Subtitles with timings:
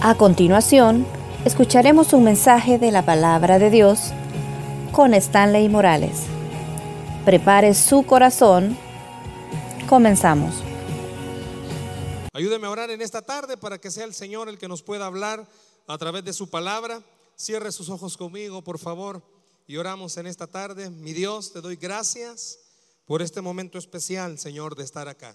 [0.00, 1.04] A continuación,
[1.44, 4.12] escucharemos un mensaje de la palabra de Dios
[4.92, 6.20] con Stanley Morales.
[7.24, 8.78] Prepare su corazón.
[9.88, 10.54] Comenzamos.
[12.32, 15.04] Ayúdeme a orar en esta tarde para que sea el Señor el que nos pueda
[15.04, 15.48] hablar
[15.88, 17.02] a través de su palabra.
[17.36, 19.20] Cierre sus ojos conmigo, por favor,
[19.66, 20.90] y oramos en esta tarde.
[20.90, 22.60] Mi Dios, te doy gracias
[23.04, 25.34] por este momento especial, Señor, de estar acá.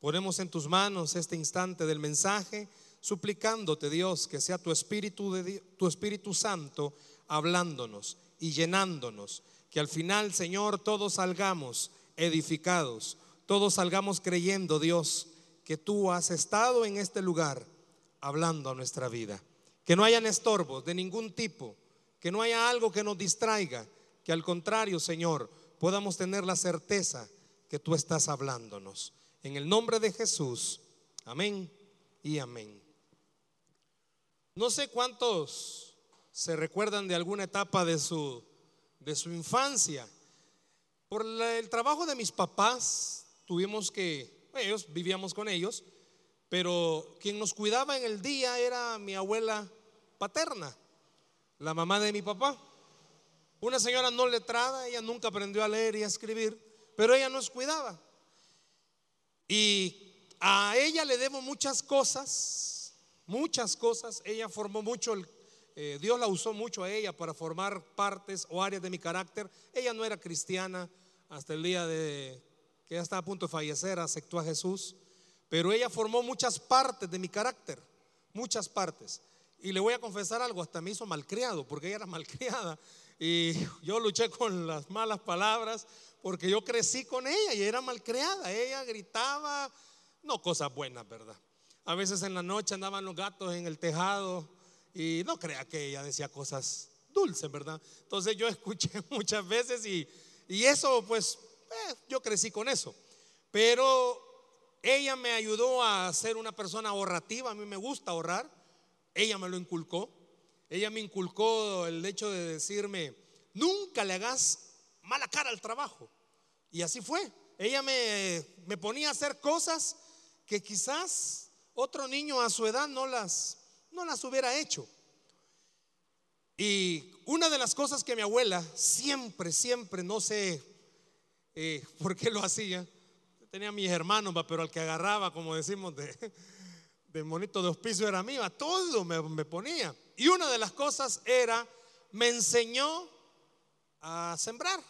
[0.00, 2.68] Ponemos en tus manos este instante del mensaje,
[3.02, 5.34] suplicándote, Dios, que sea tu Espíritu,
[5.76, 6.94] tu Espíritu Santo
[7.26, 9.42] hablándonos y llenándonos.
[9.70, 15.26] Que al final, Señor, todos salgamos edificados, todos salgamos creyendo, Dios,
[15.64, 17.66] que tú has estado en este lugar
[18.20, 19.42] hablando a nuestra vida.
[19.84, 21.76] Que no hayan estorbos de ningún tipo,
[22.20, 23.84] que no haya algo que nos distraiga,
[24.22, 27.28] que al contrario, Señor, podamos tener la certeza
[27.68, 29.12] que tú estás hablándonos.
[29.42, 30.80] En el nombre de Jesús,
[31.24, 31.68] amén
[32.22, 32.81] y amén.
[34.54, 35.94] No sé cuántos
[36.30, 38.44] se recuerdan de alguna etapa de su,
[39.00, 40.06] de su infancia.
[41.08, 45.82] Por el trabajo de mis papás, tuvimos que, ellos vivíamos con ellos,
[46.50, 49.66] pero quien nos cuidaba en el día era mi abuela
[50.18, 50.76] paterna,
[51.58, 52.58] la mamá de mi papá.
[53.60, 56.58] Una señora no letrada, ella nunca aprendió a leer y a escribir,
[56.96, 57.98] pero ella nos cuidaba.
[59.48, 62.71] Y a ella le debo muchas cosas,
[63.26, 64.22] muchas cosas.
[64.24, 65.14] Ella formó mucho,
[65.76, 69.50] eh, Dios la usó mucho a ella para formar partes o áreas de mi carácter.
[69.72, 70.88] Ella no era cristiana
[71.28, 72.42] hasta el día de
[72.86, 74.96] que ella estaba a punto de fallecer, aceptó a Jesús.
[75.48, 77.82] Pero ella formó muchas partes de mi carácter,
[78.32, 79.20] muchas partes.
[79.60, 82.78] Y le voy a confesar algo, hasta me hizo malcriado, porque ella era malcriada.
[83.18, 85.86] Y yo luché con las malas palabras,
[86.22, 88.50] porque yo crecí con ella y era malcriada.
[88.50, 89.70] Ella gritaba,
[90.22, 91.36] no cosas buenas, ¿verdad?
[91.84, 94.48] A veces en la noche andaban los gatos en el tejado
[94.94, 97.80] y no crea que ella decía cosas dulces, ¿verdad?
[98.02, 100.06] Entonces yo escuché muchas veces y,
[100.48, 101.38] eso, pues,
[101.70, 102.94] eh, yo crecí con eso.
[103.50, 104.20] Pero
[104.80, 108.48] ella me ayudó a ser una persona ahorrativa, a mí me gusta ahorrar,
[109.14, 110.08] ella me lo inculcó,
[110.70, 113.14] ella me inculcó el hecho de decirme,
[113.54, 114.70] nunca le hagas
[115.02, 116.08] mala cara al trabajo.
[116.70, 119.96] Y así fue, ella me ponía a hacer cosas
[120.46, 121.41] que quizás
[121.74, 123.58] otro niño a su edad no las,
[123.90, 124.86] no las hubiera hecho.
[126.56, 130.62] Y una de las cosas que mi abuela siempre, siempre, no sé
[131.54, 132.86] eh, por qué lo hacía,
[133.50, 138.42] tenía mis hermanos, pero al que agarraba, como decimos, de, monito de hospicio era mío,
[138.42, 139.94] a todo me ponía.
[140.16, 141.66] Y una de las cosas era,
[142.12, 143.08] me enseñó
[144.00, 144.80] a sembrar,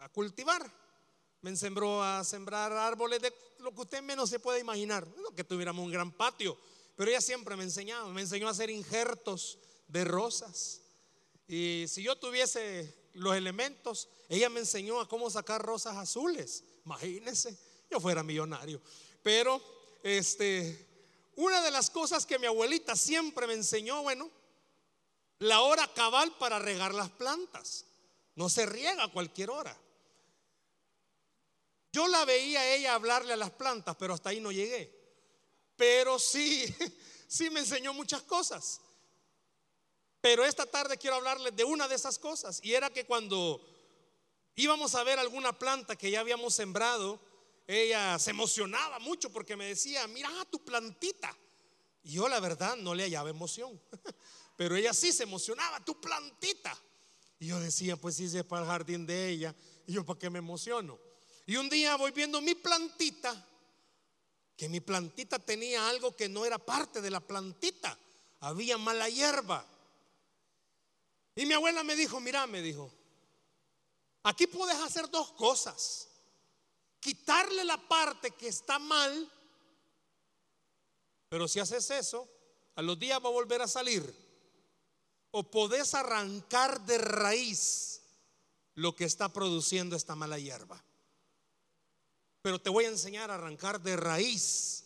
[0.00, 0.77] a cultivar.
[1.48, 5.08] Me enseñó a sembrar árboles de lo que usted menos se puede imaginar.
[5.22, 6.58] No que tuviéramos un gran patio,
[6.94, 10.82] pero ella siempre me enseñaba, me enseñó a hacer injertos de rosas.
[11.48, 16.64] Y si yo tuviese los elementos, ella me enseñó a cómo sacar rosas azules.
[16.84, 17.58] Imagínense
[17.90, 18.82] yo fuera millonario.
[19.22, 19.58] Pero
[20.02, 20.86] este,
[21.36, 24.30] una de las cosas que mi abuelita siempre me enseñó, bueno,
[25.38, 27.86] la hora cabal para regar las plantas.
[28.34, 29.74] No se riega a cualquier hora.
[31.92, 34.94] Yo la veía a ella hablarle a las plantas, pero hasta ahí no llegué.
[35.76, 36.66] Pero sí,
[37.28, 38.80] sí me enseñó muchas cosas.
[40.20, 42.60] Pero esta tarde quiero hablarles de una de esas cosas.
[42.62, 43.64] Y era que cuando
[44.56, 47.20] íbamos a ver alguna planta que ya habíamos sembrado,
[47.66, 51.36] ella se emocionaba mucho porque me decía, mira tu plantita.
[52.02, 53.80] Y yo la verdad no le hallaba emoción.
[54.56, 56.76] Pero ella sí se emocionaba, tu plantita.
[57.38, 59.54] Y yo decía, pues sí, es para el jardín de ella.
[59.86, 60.98] Y yo, ¿para qué me emociono?
[61.48, 63.42] Y un día voy viendo mi plantita,
[64.54, 67.98] que mi plantita tenía algo que no era parte de la plantita.
[68.40, 69.64] Había mala hierba.
[71.34, 72.92] Y mi abuela me dijo, mira, me dijo,
[74.24, 76.08] aquí puedes hacer dos cosas
[77.00, 79.32] quitarle la parte que está mal,
[81.30, 82.28] pero si haces eso,
[82.74, 84.14] a los días va a volver a salir.
[85.30, 88.02] O podés arrancar de raíz
[88.74, 90.84] lo que está produciendo esta mala hierba.
[92.48, 94.84] Pero te voy a enseñar a arrancar de raíz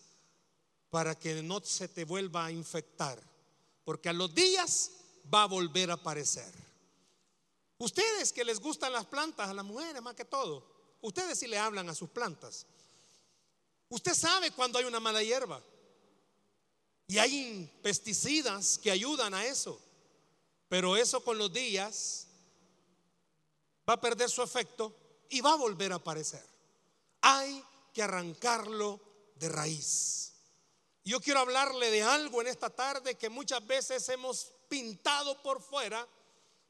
[0.90, 3.22] para que no se te vuelva a infectar.
[3.84, 4.90] Porque a los días
[5.32, 6.52] va a volver a aparecer.
[7.78, 11.56] Ustedes que les gustan las plantas, a las mujeres más que todo, Ustedes sí le
[11.56, 12.66] hablan a sus plantas.
[13.88, 15.62] Usted sabe cuando hay una mala hierba.
[17.06, 19.80] Y hay pesticidas que ayudan a eso.
[20.68, 22.26] Pero eso con los días
[23.88, 24.92] va a perder su efecto
[25.30, 26.51] y va a volver a aparecer.
[27.22, 29.00] Hay que arrancarlo
[29.36, 30.32] de raíz.
[31.04, 36.06] Yo quiero hablarle de algo en esta tarde que muchas veces hemos pintado por fuera,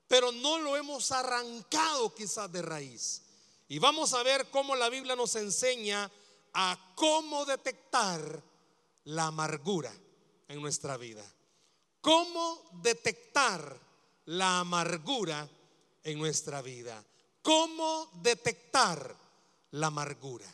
[0.09, 3.23] pero no lo hemos arrancado quizás de raíz.
[3.69, 6.11] Y vamos a ver cómo la Biblia nos enseña
[6.55, 8.43] a cómo detectar
[9.05, 9.93] la amargura
[10.49, 11.25] en nuestra vida.
[12.01, 13.79] Cómo detectar
[14.27, 15.49] la amargura
[16.03, 17.03] en nuestra vida.
[17.43, 19.22] Cómo detectar
[19.73, 20.47] la amargura.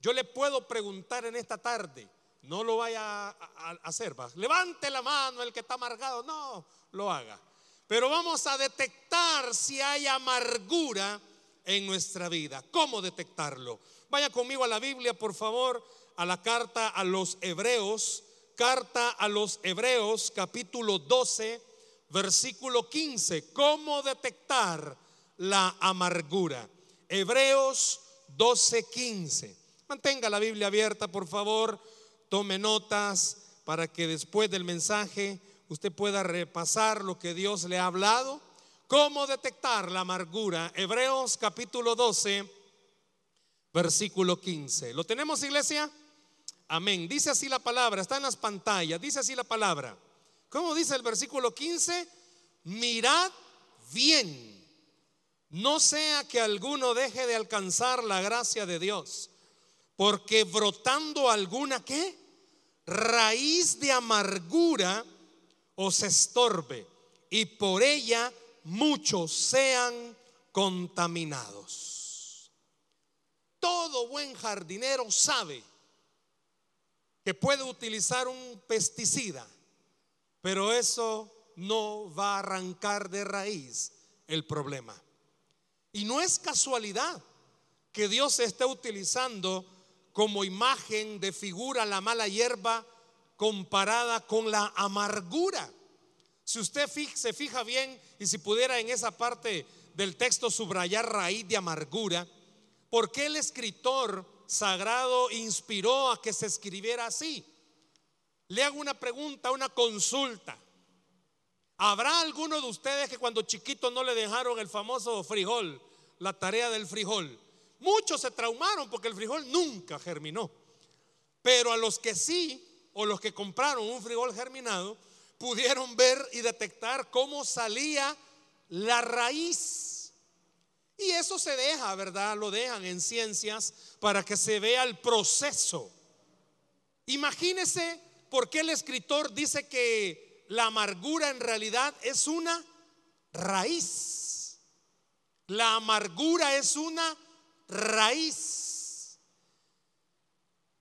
[0.00, 2.08] Yo le puedo preguntar en esta tarde,
[2.42, 7.40] no lo vaya a, hacer, levante la mano el que está amargado, no lo haga.
[7.86, 11.20] Pero vamos a detectar si hay amargura
[11.64, 12.62] en nuestra vida.
[12.70, 13.80] ¿Cómo detectarlo?
[14.10, 15.82] Vaya conmigo a la Biblia, por favor,
[16.16, 18.24] a la carta a los Hebreos,
[18.56, 21.60] carta a los Hebreos, capítulo 12,
[22.10, 23.52] versículo 15.
[23.52, 24.96] ¿Cómo detectar
[25.38, 26.68] la amargura?
[27.08, 29.56] Hebreos 12, 15.
[29.88, 31.80] Mantenga la Biblia abierta, por favor.
[32.28, 37.86] Tome notas para que después del mensaje usted pueda repasar lo que Dios le ha
[37.86, 38.40] hablado.
[38.86, 40.72] ¿Cómo detectar la amargura?
[40.74, 42.48] Hebreos capítulo 12,
[43.72, 44.94] versículo 15.
[44.94, 45.90] ¿Lo tenemos, iglesia?
[46.68, 47.08] Amén.
[47.08, 49.96] Dice así la palabra, está en las pantallas, dice así la palabra.
[50.48, 52.08] ¿Cómo dice el versículo 15?
[52.64, 53.30] Mirad
[53.92, 54.53] bien,
[55.54, 59.30] no sea que alguno deje de alcanzar la gracia de Dios
[59.96, 62.18] porque brotando alguna qué?
[62.86, 65.04] Raíz de amargura
[65.76, 66.84] os estorbe
[67.30, 68.32] y por ella
[68.64, 70.16] muchos sean
[70.50, 72.50] contaminados.
[73.60, 75.62] Todo buen jardinero sabe
[77.24, 79.46] que puede utilizar un pesticida,
[80.40, 83.92] pero eso no va a arrancar de raíz
[84.26, 85.00] el problema.
[85.94, 87.22] Y no es casualidad
[87.92, 89.64] que Dios esté utilizando
[90.12, 92.84] como imagen de figura la mala hierba
[93.36, 95.72] comparada con la amargura.
[96.42, 99.64] Si usted se fija bien y si pudiera en esa parte
[99.94, 102.26] del texto subrayar raíz de amargura,
[102.90, 107.44] ¿por qué el escritor sagrado inspiró a que se escribiera así?
[108.48, 110.58] Le hago una pregunta, una consulta.
[111.86, 115.78] ¿Habrá alguno de ustedes que cuando chiquito no le dejaron el famoso frijol,
[116.18, 117.38] la tarea del frijol?
[117.78, 120.50] Muchos se traumaron porque el frijol nunca germinó.
[121.42, 124.96] Pero a los que sí, o los que compraron un frijol germinado,
[125.36, 128.16] pudieron ver y detectar cómo salía
[128.70, 130.14] la raíz.
[130.96, 132.34] Y eso se deja, ¿verdad?
[132.38, 135.90] Lo dejan en ciencias para que se vea el proceso.
[137.04, 142.64] Imagínese por qué el escritor dice que la amargura en realidad es una
[143.32, 144.58] raíz.
[145.48, 147.16] La amargura es una
[147.68, 149.18] raíz.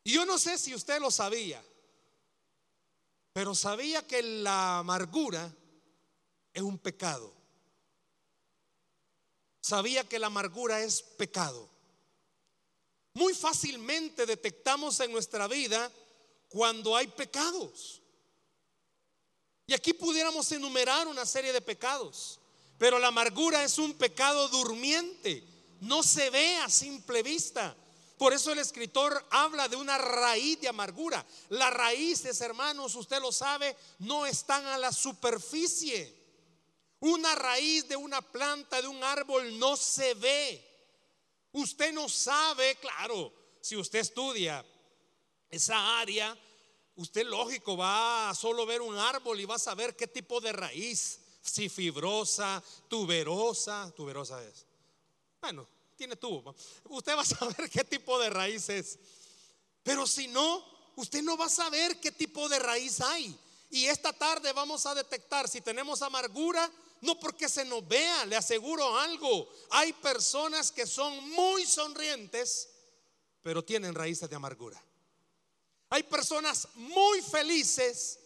[0.04, 1.64] Y yo no sé si usted lo sabía,
[3.34, 5.52] pero sabía que la amargura
[6.54, 7.34] es un pecado.
[9.60, 11.68] Sabía que la amargura es pecado.
[13.16, 15.92] Muy fácilmente detectamos en nuestra vida
[16.50, 18.03] cuando hay pecados.
[19.66, 22.40] Y aquí pudiéramos enumerar una serie de pecados,
[22.78, 27.76] pero la amargura es un pecado durmiente no se ve a simple vista.
[28.18, 31.26] Por eso el escritor habla de una raíz de amargura.
[31.50, 36.22] Las raíces, hermanos, usted lo sabe, no están a la superficie.
[37.02, 40.70] Una raíz de una planta, de un árbol, no se ve.
[41.52, 44.66] Usted no sabe, claro, si usted estudia
[45.50, 46.36] esa área,
[46.96, 50.52] usted lógico va a solo ver un árbol y va a saber qué tipo de
[50.52, 54.66] raíz, si fibrosa, tuberosa, tuberosa es.
[55.42, 56.56] Bueno, tiene tubo.
[56.86, 59.00] Usted va a saber qué tipo de raíz es.
[59.84, 60.64] Pero si no,
[60.96, 63.38] usted no va a saber qué tipo de raíz hay.
[63.70, 66.72] Y esta tarde vamos a detectar si tenemos amargura,
[67.02, 69.50] no porque se nos vea, le aseguro algo.
[69.72, 72.70] Hay personas que son muy sonrientes,
[73.42, 74.82] pero tienen raíces de amargura.
[75.94, 78.18] Hay personas muy felices,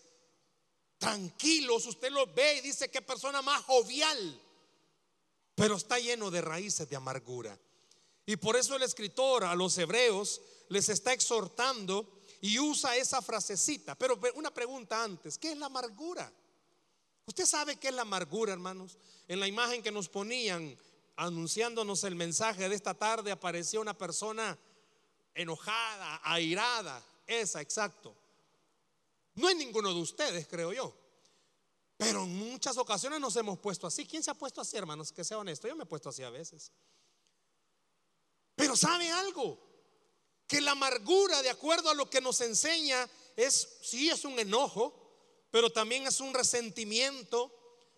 [0.98, 4.42] tranquilos, usted los ve y dice que persona más jovial
[5.54, 7.58] pero está lleno de raíces de amargura.
[8.28, 13.96] Y por eso el escritor a los hebreos les está exhortando y usa esa frasecita.
[13.96, 16.32] Pero una pregunta antes, ¿qué es la amargura?
[17.26, 19.00] ¿Usted sabe qué es la amargura, hermanos?
[19.28, 20.78] En la imagen que nos ponían
[21.16, 24.56] anunciándonos el mensaje de esta tarde apareció una persona
[25.34, 28.16] enojada, airada, esa, exacto.
[29.36, 30.96] No es ninguno de ustedes, creo yo.
[31.98, 34.06] Pero en muchas ocasiones nos hemos puesto así.
[34.06, 35.12] ¿Quién se ha puesto así, hermanos?
[35.12, 35.68] Que sea honesto.
[35.68, 36.72] Yo me he puesto así a veces.
[38.56, 39.60] Pero ¿sabe algo?
[40.48, 44.94] Que la amargura, de acuerdo a lo que nos enseña es, sí, es un enojo,
[45.52, 47.52] pero también es un resentimiento,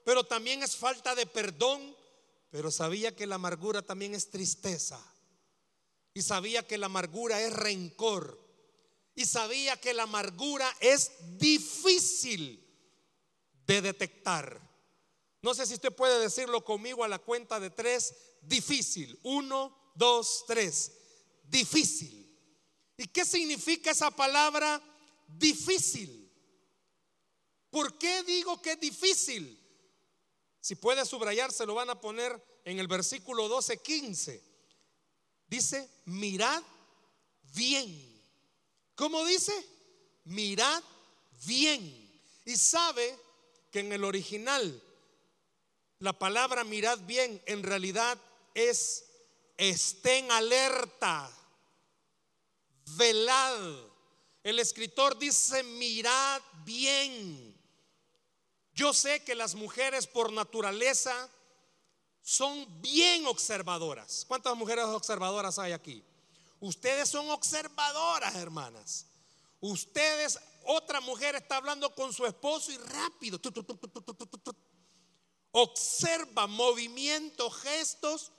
[0.04, 1.96] pero también es falta de perdón,
[2.50, 5.00] pero sabía que la amargura también es tristeza.
[6.14, 8.49] Y sabía que la amargura es rencor.
[9.20, 12.66] Y sabía que la amargura es difícil
[13.68, 14.62] de detectar.
[15.42, 18.16] No sé si usted puede decirlo conmigo a la cuenta de tres.
[18.42, 19.20] Difícil.
[19.24, 20.94] Uno, dos, tres.
[21.44, 22.34] Difícil.
[22.96, 24.82] ¿Y qué significa esa palabra
[25.28, 26.32] difícil?
[27.70, 29.60] ¿Por qué digo que es difícil?
[30.62, 34.42] Si puede subrayar, se lo van a poner en el versículo 12, 15.
[35.46, 36.64] Dice, mirad
[37.54, 38.09] bien.
[39.00, 39.54] ¿Cómo dice?
[40.26, 40.84] Mirad
[41.46, 42.22] bien.
[42.44, 43.18] Y sabe
[43.72, 44.84] que en el original
[46.00, 48.18] la palabra mirad bien en realidad
[48.54, 49.06] es
[49.56, 51.32] estén alerta,
[52.98, 53.86] velad.
[54.44, 57.58] El escritor dice mirad bien.
[58.74, 61.30] Yo sé que las mujeres por naturaleza
[62.22, 64.26] son bien observadoras.
[64.28, 66.04] ¿Cuántas mujeres observadoras hay aquí?
[66.60, 69.08] Ustedes son observadoras, hermanas.
[69.62, 73.40] Ustedes, otra mujer está hablando con su esposo y rápido.
[75.52, 78.32] Observa movimientos, gestos.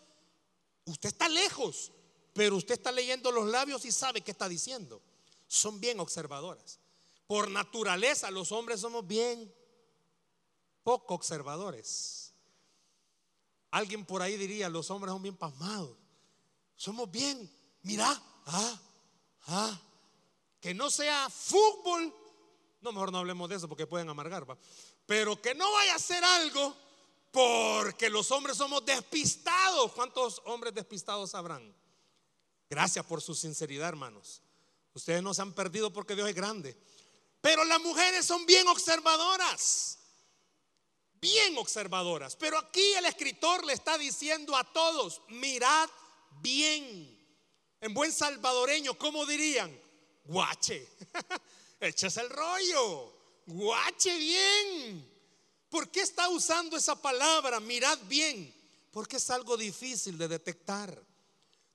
[0.85, 1.93] Usted está lejos,
[2.33, 5.03] pero usted está leyendo los labios y sabe qué está diciendo.
[5.47, 6.79] Son bien observadoras.
[7.27, 9.55] Por naturaleza, los hombres somos bien
[10.83, 12.33] poco observadores.
[13.71, 15.97] Alguien por ahí diría, los hombres son bien pasmados.
[16.75, 17.50] Somos bien,
[17.83, 18.81] mira, ah,
[19.49, 19.81] ah,
[20.61, 22.15] que no sea fútbol.
[22.81, 24.47] No, mejor no hablemos de eso porque pueden amargar,
[25.07, 26.77] Pero que no vaya a ser algo
[27.31, 29.93] porque los hombres somos despistados.
[29.93, 31.75] ¿Cuántos hombres despistados habrán?
[32.69, 34.43] Gracias por su sinceridad, hermanos.
[34.95, 36.77] Ustedes no se han perdido porque Dios es grande.
[37.41, 39.99] Pero las mujeres son bien observadoras.
[41.21, 42.37] Bien observadoras.
[42.37, 45.89] Pero aquí el escritor le está diciendo a todos, mirad
[46.41, 47.20] bien.
[47.81, 49.79] En buen salvadoreño, ¿cómo dirían?
[50.25, 50.87] Guache.
[51.81, 53.13] Echas el rollo.
[53.47, 55.11] Guache bien.
[55.71, 57.59] ¿Por qué está usando esa palabra?
[57.59, 58.55] Mirad bien.
[58.91, 61.03] Porque es algo difícil de detectar.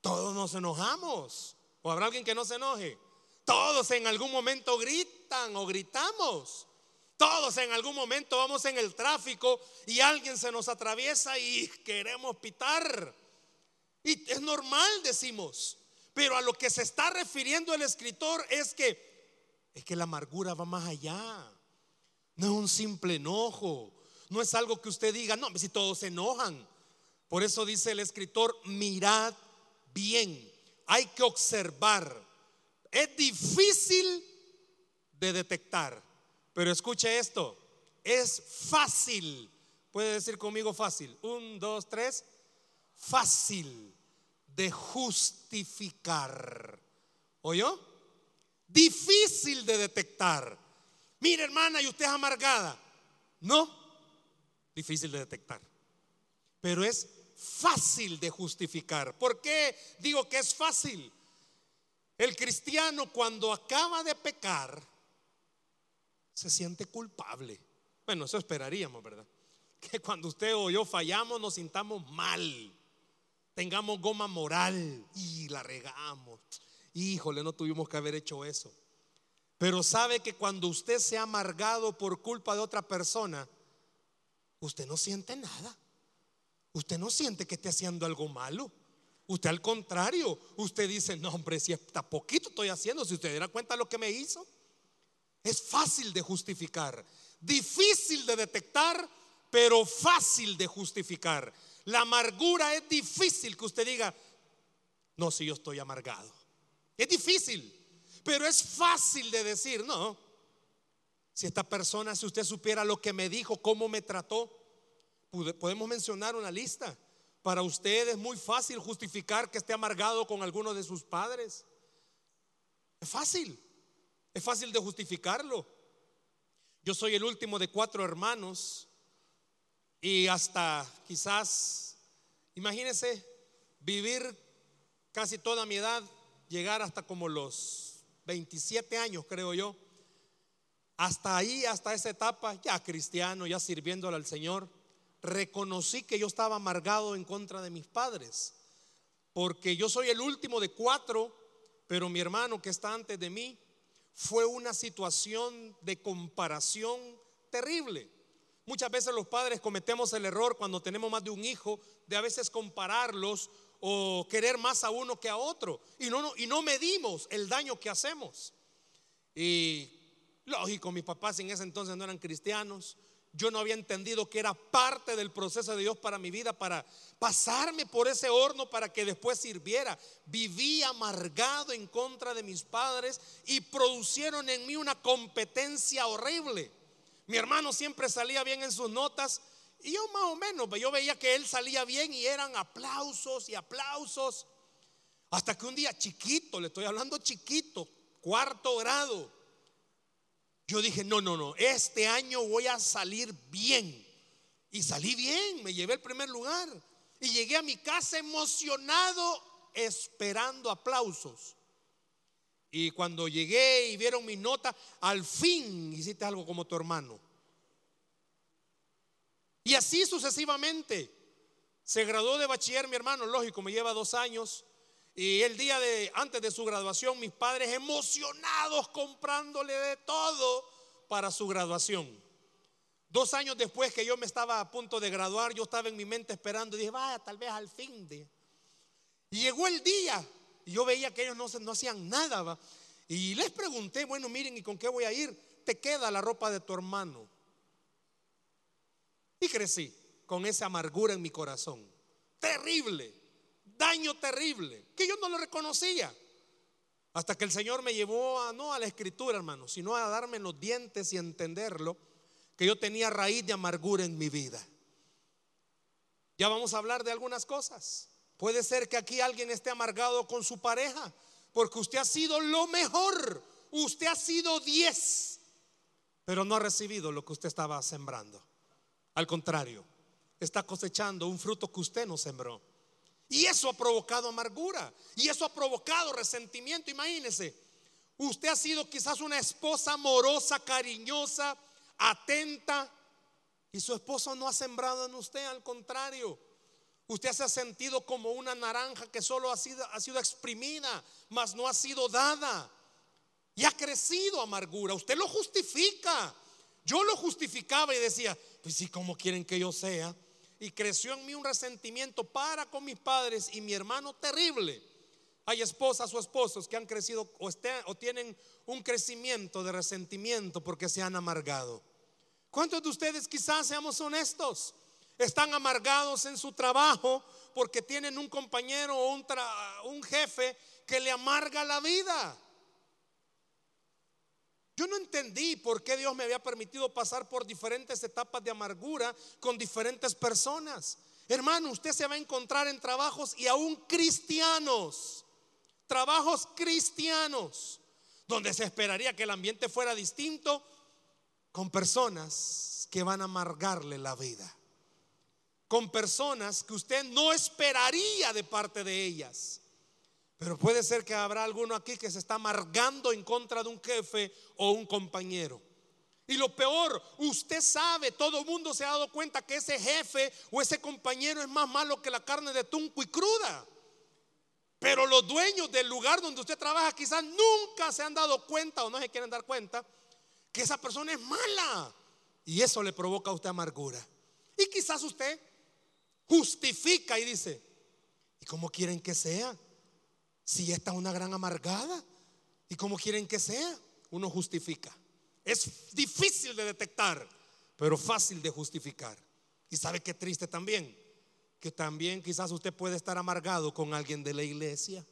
[0.02, 1.56] Todos nos enojamos.
[1.82, 2.98] ¿O habrá alguien que no se enoje?
[3.44, 6.68] Todos en algún momento gritan o gritamos.
[7.18, 12.36] Todos en algún momento vamos en el tráfico y alguien se nos atraviesa y queremos
[12.38, 13.16] pitar.
[14.04, 15.78] Y es normal, decimos.
[16.16, 19.14] Pero a lo que se está refiriendo el escritor es que
[19.76, 21.52] es que la amargura va más allá.
[22.38, 23.94] No es un simple enojo.
[24.30, 26.66] No es algo que usted diga, no, si todos se enojan.
[27.28, 29.34] Por eso dice el escritor, mirad
[29.94, 30.50] bien.
[30.88, 32.26] Hay que observar.
[32.90, 34.24] Es difícil
[35.20, 36.02] de detectar.
[36.54, 37.58] Pero escuche esto.
[38.06, 39.52] Es fácil.
[39.92, 41.18] Puede decir conmigo fácil.
[41.24, 42.24] Un, dos, tres.
[42.96, 43.95] Fácil
[44.56, 46.80] de justificar.
[47.42, 47.80] ¿Oyó?
[48.68, 50.58] Difícil de detectar.
[51.20, 52.80] Mire, hermana, y usted es amargada.
[53.42, 53.70] No,
[54.74, 55.62] difícil de detectar.
[56.62, 59.18] Pero es fácil de justificar.
[59.18, 61.12] ¿Por qué digo que es fácil?
[62.18, 64.82] El cristiano cuando acaba de pecar
[66.34, 67.60] se siente culpable.
[68.06, 69.26] Bueno, eso esperaríamos, ¿verdad?
[69.80, 72.74] Que cuando usted o yo fallamos nos sintamos mal.
[73.56, 76.42] Tengamos goma moral y la regamos.
[76.94, 78.72] Híjole, no tuvimos que haber hecho eso.
[79.58, 83.48] Pero sabe que cuando usted se ha amargado por culpa de otra persona,
[84.60, 85.78] usted no siente nada.
[86.74, 88.70] Usted no siente que esté haciendo algo malo.
[89.28, 93.48] Usted al contrario, usted dice, no hombre, si está poquito estoy haciendo, si usted diera
[93.48, 94.46] cuenta lo que me hizo.
[95.42, 97.06] Es fácil de justificar,
[97.40, 99.10] difícil de detectar,
[99.50, 101.54] pero fácil de justificar.
[101.86, 104.14] La amargura es difícil que usted diga,
[105.18, 106.34] no, si yo estoy amargado.
[106.98, 107.72] Es difícil.
[108.24, 110.18] Pero es fácil de decir, no.
[111.34, 114.52] Si esta persona, si usted supiera lo que me dijo, cómo me trató,
[115.60, 116.98] podemos mencionar una lista.
[117.44, 121.66] Para usted es muy fácil justificar que esté amargado con alguno de sus padres.
[123.00, 123.60] Es fácil.
[124.34, 125.68] Es fácil de justificarlo.
[126.82, 128.90] Yo soy el último de cuatro hermanos
[130.02, 131.98] y hasta quizás,
[132.56, 133.26] imagínese,
[133.80, 134.24] vivir
[135.12, 136.04] casi toda mi edad,
[136.50, 139.76] llegar hasta como los 27 años creo yo.
[140.98, 144.70] Hasta ahí, hasta esa etapa, ya cristiano, ya sirviéndole al Señor,
[145.22, 148.54] reconocí que yo estaba amargado en contra de mis padres.
[149.34, 151.36] Porque yo soy el último de cuatro,
[151.88, 153.60] pero mi hermano que está antes de mí
[154.14, 157.00] fue una situación de comparación
[157.50, 158.10] terrible.
[158.66, 162.22] Muchas veces los padres cometemos el error cuando tenemos más de un hijo de a
[162.22, 167.28] veces compararlos o querer más a uno que a otro y no, y no medimos
[167.30, 168.54] el daño que hacemos.
[169.36, 169.92] Y
[170.46, 172.98] lógico, mis papás en ese entonces no eran cristianos,
[173.34, 176.86] yo no había entendido que era parte del proceso de Dios para mi vida, para
[177.20, 180.00] pasarme por ese horno para que después sirviera.
[180.26, 186.72] Viví amargado en contra de mis padres y producieron en mí una competencia horrible.
[187.28, 189.42] Mi hermano siempre salía bien en sus notas
[189.80, 193.56] y yo más o menos, yo veía que él salía bien y eran aplausos y
[193.56, 194.48] aplausos.
[195.30, 197.88] Hasta que un día chiquito, le estoy hablando chiquito,
[198.22, 199.32] cuarto grado,
[200.68, 204.04] yo dije, no, no, no, este año voy a salir bien.
[204.72, 206.68] Y salí bien, me llevé el primer lugar.
[207.20, 211.55] Y llegué a mi casa emocionado, esperando aplausos.
[212.78, 217.18] Y cuando llegué y vieron mi nota, al fin hiciste algo como tu hermano.
[219.64, 221.10] Y así sucesivamente.
[221.86, 224.66] Se graduó de bachiller mi hermano, lógico, me lleva dos años.
[225.16, 230.70] Y el día de antes de su graduación, mis padres emocionados comprándole de todo
[231.08, 232.22] para su graduación.
[233.08, 236.04] Dos años después que yo me estaba a punto de graduar, yo estaba en mi
[236.04, 238.30] mente esperando y dije, vaya, tal vez al fin de.
[239.30, 240.28] Y llegó el día
[240.66, 242.58] y yo veía que ellos no, no hacían nada.
[243.08, 245.64] Y les pregunté, bueno, miren, ¿y con qué voy a ir?
[245.64, 247.30] Te queda la ropa de tu hermano.
[249.40, 249.96] Y crecí
[250.26, 251.88] con esa amargura en mi corazón.
[252.40, 253.26] Terrible
[253.78, 256.14] daño terrible, que yo no lo reconocía.
[257.14, 260.40] Hasta que el Señor me llevó a, no a la escritura, hermano, sino a darme
[260.40, 261.98] los dientes y entenderlo,
[262.58, 264.66] que yo tenía raíz de amargura en mi vida.
[266.38, 268.10] Ya vamos a hablar de algunas cosas.
[268.38, 271.14] Puede ser que aquí alguien esté amargado con su pareja,
[271.54, 275.40] porque usted ha sido lo mejor, usted ha sido 10,
[276.26, 278.44] pero no ha recibido lo que usted estaba sembrando.
[279.14, 279.86] Al contrario,
[280.40, 282.62] está cosechando un fruto que usted no sembró.
[283.30, 284.94] Y eso ha provocado amargura.
[285.16, 286.92] Y eso ha provocado resentimiento.
[286.92, 287.56] Imagínese,
[288.18, 291.58] usted ha sido quizás una esposa amorosa, cariñosa,
[291.98, 292.92] atenta.
[293.72, 296.38] Y su esposo no ha sembrado en usted, al contrario.
[297.08, 301.54] Usted se ha sentido como una naranja que solo ha sido, ha sido exprimida, mas
[301.56, 302.72] no ha sido dada.
[303.56, 304.94] Y ha crecido amargura.
[304.94, 306.34] Usted lo justifica.
[306.84, 310.16] Yo lo justificaba y decía, pues sí, ¿cómo quieren que yo sea?
[310.60, 314.82] y creció en mí un resentimiento para con mis padres y mi hermano terrible.
[315.46, 317.50] Hay esposas o esposos que han crecido o,
[317.86, 321.84] o tienen un crecimiento de resentimiento porque se han amargado.
[322.50, 324.74] ¿Cuántos de ustedes quizás seamos honestos?
[325.18, 327.24] Están amargados en su trabajo
[327.54, 329.14] porque tienen un compañero o
[329.86, 332.38] un, jefe que le amarga la vida.
[334.76, 339.16] Yo no entendí por qué Dios me había permitido pasar por diferentes etapas de amargura
[339.40, 340.98] con diferentes personas.
[341.30, 345.26] Hermano, usted se va a encontrar en trabajos y aún cristianos,
[345.88, 347.80] trabajos cristianos,
[348.28, 350.62] donde se esperaría que el ambiente fuera distinto,
[351.54, 354.54] con personas que van a amargarle la vida,
[355.68, 359.62] con personas que usted no esperaría de parte de ellas.
[360.38, 363.82] Pero puede ser que habrá alguno aquí que se está amargando en contra de un
[363.82, 365.62] jefe o un compañero.
[366.28, 370.34] Y lo peor, usted sabe, todo el mundo se ha dado cuenta que ese jefe
[370.52, 373.66] o ese compañero es más malo que la carne de tunco y cruda.
[374.80, 378.90] Pero los dueños del lugar donde usted trabaja quizás nunca se han dado cuenta o
[378.90, 379.86] no se quieren dar cuenta
[380.52, 381.96] que esa persona es mala.
[382.44, 384.04] Y eso le provoca a usted amargura.
[384.58, 385.40] Y quizás usted
[386.28, 387.62] justifica y dice,
[388.40, 389.58] ¿y cómo quieren que sea?
[390.44, 392.04] Si esta es una gran amargada,
[392.70, 393.80] ¿y cómo quieren que sea?
[394.12, 394.96] Uno justifica.
[395.44, 397.28] Es difícil de detectar,
[397.76, 399.18] pero fácil de justificar.
[399.70, 400.98] Y sabe qué triste también,
[401.60, 405.06] que también quizás usted puede estar amargado con alguien de la iglesia.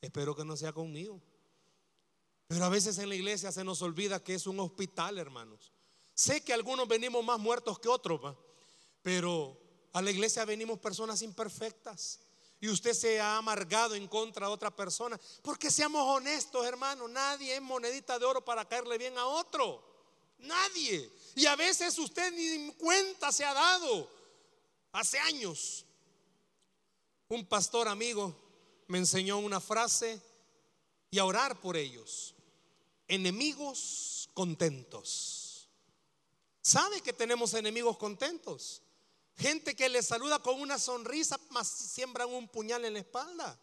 [0.00, 1.20] Espero que no sea conmigo.
[2.46, 5.72] Pero a veces en la iglesia se nos olvida que es un hospital, hermanos.
[6.14, 8.36] Sé que algunos venimos más muertos que otros,
[9.02, 9.58] pero
[9.94, 12.18] a la iglesia venimos personas imperfectas
[12.60, 15.18] y usted se ha amargado en contra de otra persona.
[15.40, 19.82] Porque seamos honestos, hermano, nadie es monedita de oro para caerle bien a otro.
[20.38, 21.08] Nadie.
[21.36, 24.10] Y a veces usted ni cuenta se ha dado.
[24.90, 25.84] Hace años,
[27.28, 28.34] un pastor amigo
[28.88, 30.20] me enseñó una frase
[31.08, 32.34] y a orar por ellos.
[33.06, 35.68] Enemigos contentos.
[36.60, 38.82] ¿Sabe que tenemos enemigos contentos?
[39.36, 43.60] Gente que le saluda con una sonrisa, mas siembran un puñal en la espalda.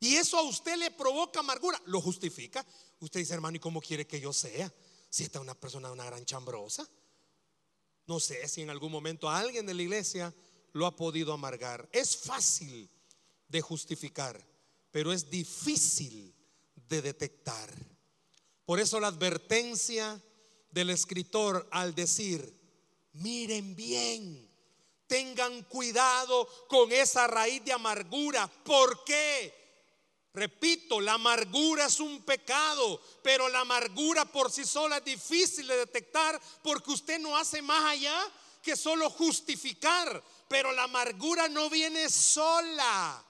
[0.00, 2.64] y eso a usted le provoca amargura, lo justifica.
[3.00, 4.72] Usted dice, hermano, ¿y cómo quiere que yo sea?
[5.08, 6.88] Si esta es una persona una gran chambrosa.
[8.06, 10.34] No sé si en algún momento alguien de la iglesia
[10.72, 11.88] lo ha podido amargar.
[11.92, 12.90] Es fácil
[13.48, 14.44] de justificar,
[14.90, 16.34] pero es difícil
[16.88, 17.70] de detectar.
[18.66, 20.22] Por eso la advertencia
[20.70, 22.52] del escritor al decir,
[23.12, 24.43] miren bien,
[25.14, 28.48] tengan cuidado con esa raíz de amargura.
[28.48, 29.54] ¿Por qué?
[30.32, 35.76] Repito, la amargura es un pecado, pero la amargura por sí sola es difícil de
[35.76, 38.28] detectar porque usted no hace más allá
[38.60, 43.24] que solo justificar, pero la amargura no viene sola,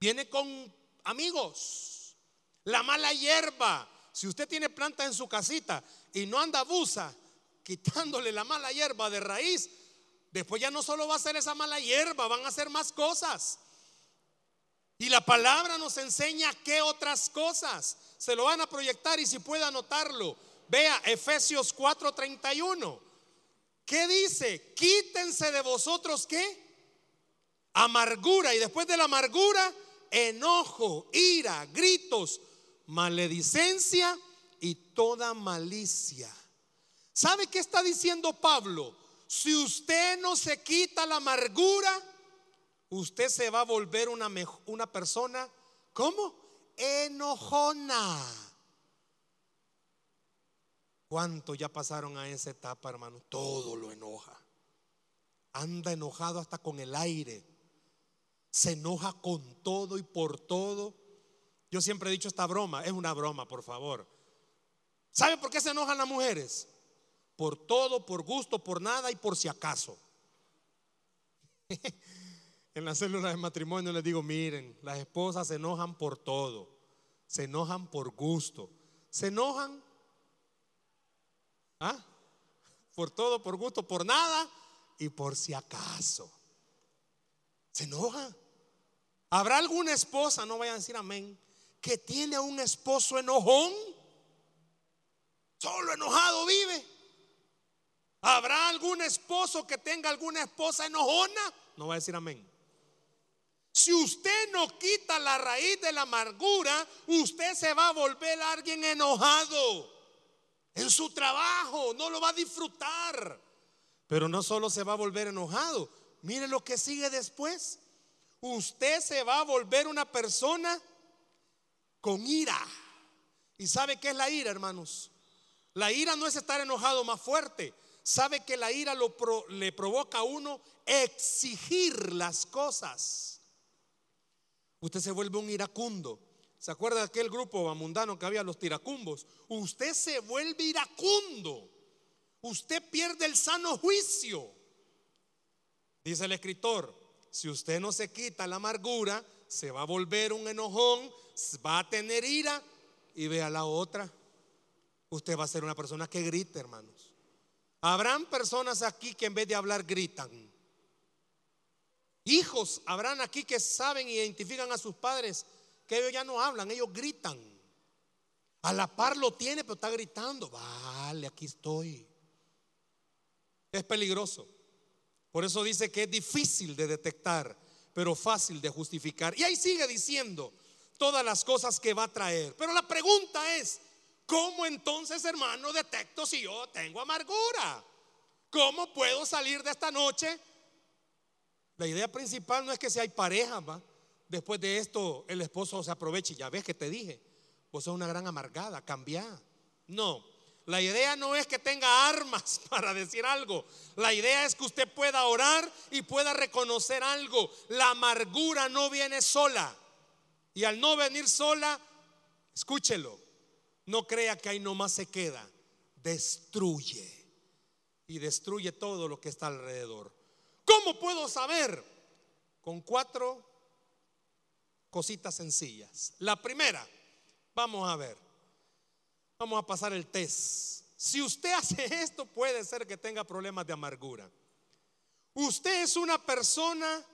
[0.00, 2.16] viene con amigos.
[2.64, 7.14] La mala hierba, si usted tiene planta en su casita y no anda busa
[7.70, 9.70] quitándole la mala hierba de raíz,
[10.32, 13.60] después ya no solo va a ser esa mala hierba, van a ser más cosas.
[14.98, 17.96] Y la palabra nos enseña qué otras cosas.
[18.18, 20.36] Se lo van a proyectar y si puede anotarlo.
[20.66, 23.00] Vea Efesios 4:31.
[23.86, 24.74] ¿Qué dice?
[24.74, 26.44] Quítense de vosotros qué?
[27.74, 28.52] Amargura.
[28.52, 29.72] Y después de la amargura,
[30.10, 32.40] enojo, ira, gritos,
[32.86, 34.18] maledicencia
[34.58, 36.34] y toda malicia.
[37.20, 38.96] ¿Sabe qué está diciendo Pablo?
[39.26, 41.92] Si usted no se quita la amargura,
[42.88, 44.28] usted se va a volver una,
[44.64, 45.46] una persona,
[45.92, 46.34] ¿cómo?
[46.78, 48.24] Enojona.
[51.08, 53.20] ¿Cuánto ya pasaron a esa etapa, hermano?
[53.28, 54.42] Todo lo enoja.
[55.52, 57.44] Anda enojado hasta con el aire.
[58.50, 60.94] Se enoja con todo y por todo.
[61.70, 64.08] Yo siempre he dicho esta broma, es una broma, por favor.
[65.12, 66.66] ¿Sabe por qué se enojan las mujeres?
[67.40, 69.96] Por todo, por gusto, por nada y por si acaso.
[72.74, 76.68] en la célula de matrimonio les digo, miren, las esposas se enojan por todo,
[77.26, 78.68] se enojan por gusto,
[79.08, 79.82] se enojan
[81.78, 82.04] ¿ah?
[82.94, 84.46] por todo, por gusto, por nada
[84.98, 86.30] y por si acaso.
[87.72, 88.36] Se enoja.
[89.30, 91.40] ¿Habrá alguna esposa, no vayan a decir amén,
[91.80, 93.72] que tiene un esposo enojón?
[95.56, 96.99] Solo enojado vive.
[98.22, 101.54] ¿Habrá algún esposo que tenga alguna esposa enojona?
[101.76, 102.46] No va a decir amén.
[103.72, 108.84] Si usted no quita la raíz de la amargura, usted se va a volver alguien
[108.84, 109.90] enojado
[110.74, 113.40] en su trabajo, no lo va a disfrutar.
[114.06, 115.88] Pero no solo se va a volver enojado,
[116.22, 117.78] mire lo que sigue después.
[118.40, 120.80] Usted se va a volver una persona
[122.00, 122.58] con ira.
[123.56, 125.10] ¿Y sabe qué es la ira, hermanos?
[125.74, 127.72] La ira no es estar enojado más fuerte.
[128.02, 128.94] Sabe que la ira
[129.50, 133.40] le provoca a uno exigir las cosas
[134.80, 136.18] usted se vuelve un iracundo.
[136.58, 139.26] ¿Se acuerda de aquel grupo mundano que había los tiracumbos?
[139.48, 141.70] Usted se vuelve iracundo.
[142.42, 144.50] Usted pierde el sano juicio.
[146.04, 146.94] Dice el escritor,
[147.30, 151.10] si usted no se quita la amargura, se va a volver un enojón,
[151.64, 152.62] va a tener ira
[153.14, 154.10] y vea la otra.
[155.10, 156.99] Usted va a ser una persona que grite, hermanos.
[157.82, 160.30] Habrán personas aquí que en vez de hablar gritan.
[162.24, 165.46] Hijos habrán aquí que saben y identifican a sus padres
[165.86, 167.38] que ellos ya no hablan, ellos gritan.
[168.62, 170.50] A la par lo tiene, pero está gritando.
[170.50, 172.06] Vale, aquí estoy.
[173.72, 174.46] Es peligroso.
[175.32, 177.56] Por eso dice que es difícil de detectar,
[177.94, 179.36] pero fácil de justificar.
[179.38, 180.52] Y ahí sigue diciendo
[180.98, 182.54] todas las cosas que va a traer.
[182.56, 183.80] Pero la pregunta es,
[184.30, 187.84] ¿cómo entonces, hermano, detecto si yo tengo amargura?
[188.48, 190.40] ¿Cómo puedo salir de esta noche
[191.80, 193.62] la idea principal no es que si hay pareja,
[194.28, 196.34] después de esto el esposo se aproveche.
[196.34, 197.18] Ya ves que te dije,
[197.72, 199.24] vos sos una gran amargada, cambia.
[199.86, 200.22] No,
[200.66, 203.64] la idea no es que tenga armas para decir algo.
[203.96, 207.50] La idea es que usted pueda orar y pueda reconocer algo.
[207.70, 209.74] La amargura no viene sola.
[210.52, 211.80] Y al no venir sola,
[212.54, 213.18] escúchelo,
[213.90, 215.46] no crea que ahí nomás se queda.
[215.96, 217.18] Destruye.
[218.06, 220.12] Y destruye todo lo que está alrededor.
[220.64, 221.84] ¿Cómo puedo saber?
[222.60, 223.44] Con cuatro
[224.90, 226.14] cositas sencillas.
[226.18, 226.86] La primera,
[227.54, 228.16] vamos a ver,
[229.38, 230.84] vamos a pasar el test.
[230.96, 234.30] Si usted hace esto, puede ser que tenga problemas de amargura.
[235.34, 237.04] Usted es una persona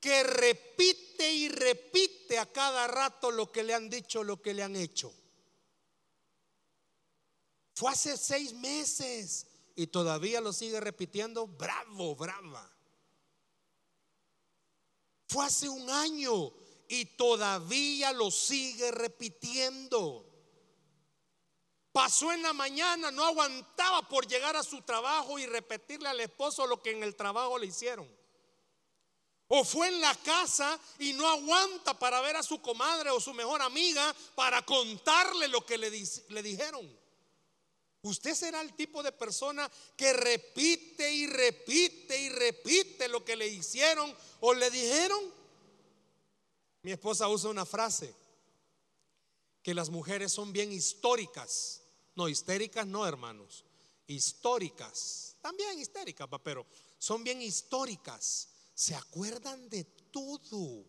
[0.00, 4.62] que repite y repite a cada rato lo que le han dicho, lo que le
[4.62, 5.12] han hecho.
[7.78, 11.46] Fue hace seis meses y todavía lo sigue repitiendo.
[11.46, 12.68] Bravo, brava.
[15.28, 16.52] Fue hace un año
[16.88, 20.28] y todavía lo sigue repitiendo.
[21.92, 26.66] Pasó en la mañana, no aguantaba por llegar a su trabajo y repetirle al esposo
[26.66, 28.10] lo que en el trabajo le hicieron.
[29.46, 33.32] O fue en la casa y no aguanta para ver a su comadre o su
[33.34, 35.92] mejor amiga para contarle lo que le,
[36.30, 37.07] le dijeron.
[38.08, 43.46] Usted será el tipo de persona que repite y repite y repite lo que le
[43.46, 45.20] hicieron o le dijeron.
[46.80, 48.14] Mi esposa usa una frase
[49.62, 51.82] que las mujeres son bien históricas.
[52.14, 53.66] No, histéricas no, hermanos.
[54.06, 55.36] Históricas.
[55.42, 56.66] También histéricas, pero
[56.98, 58.48] son bien históricas.
[58.74, 60.82] Se acuerdan de todo.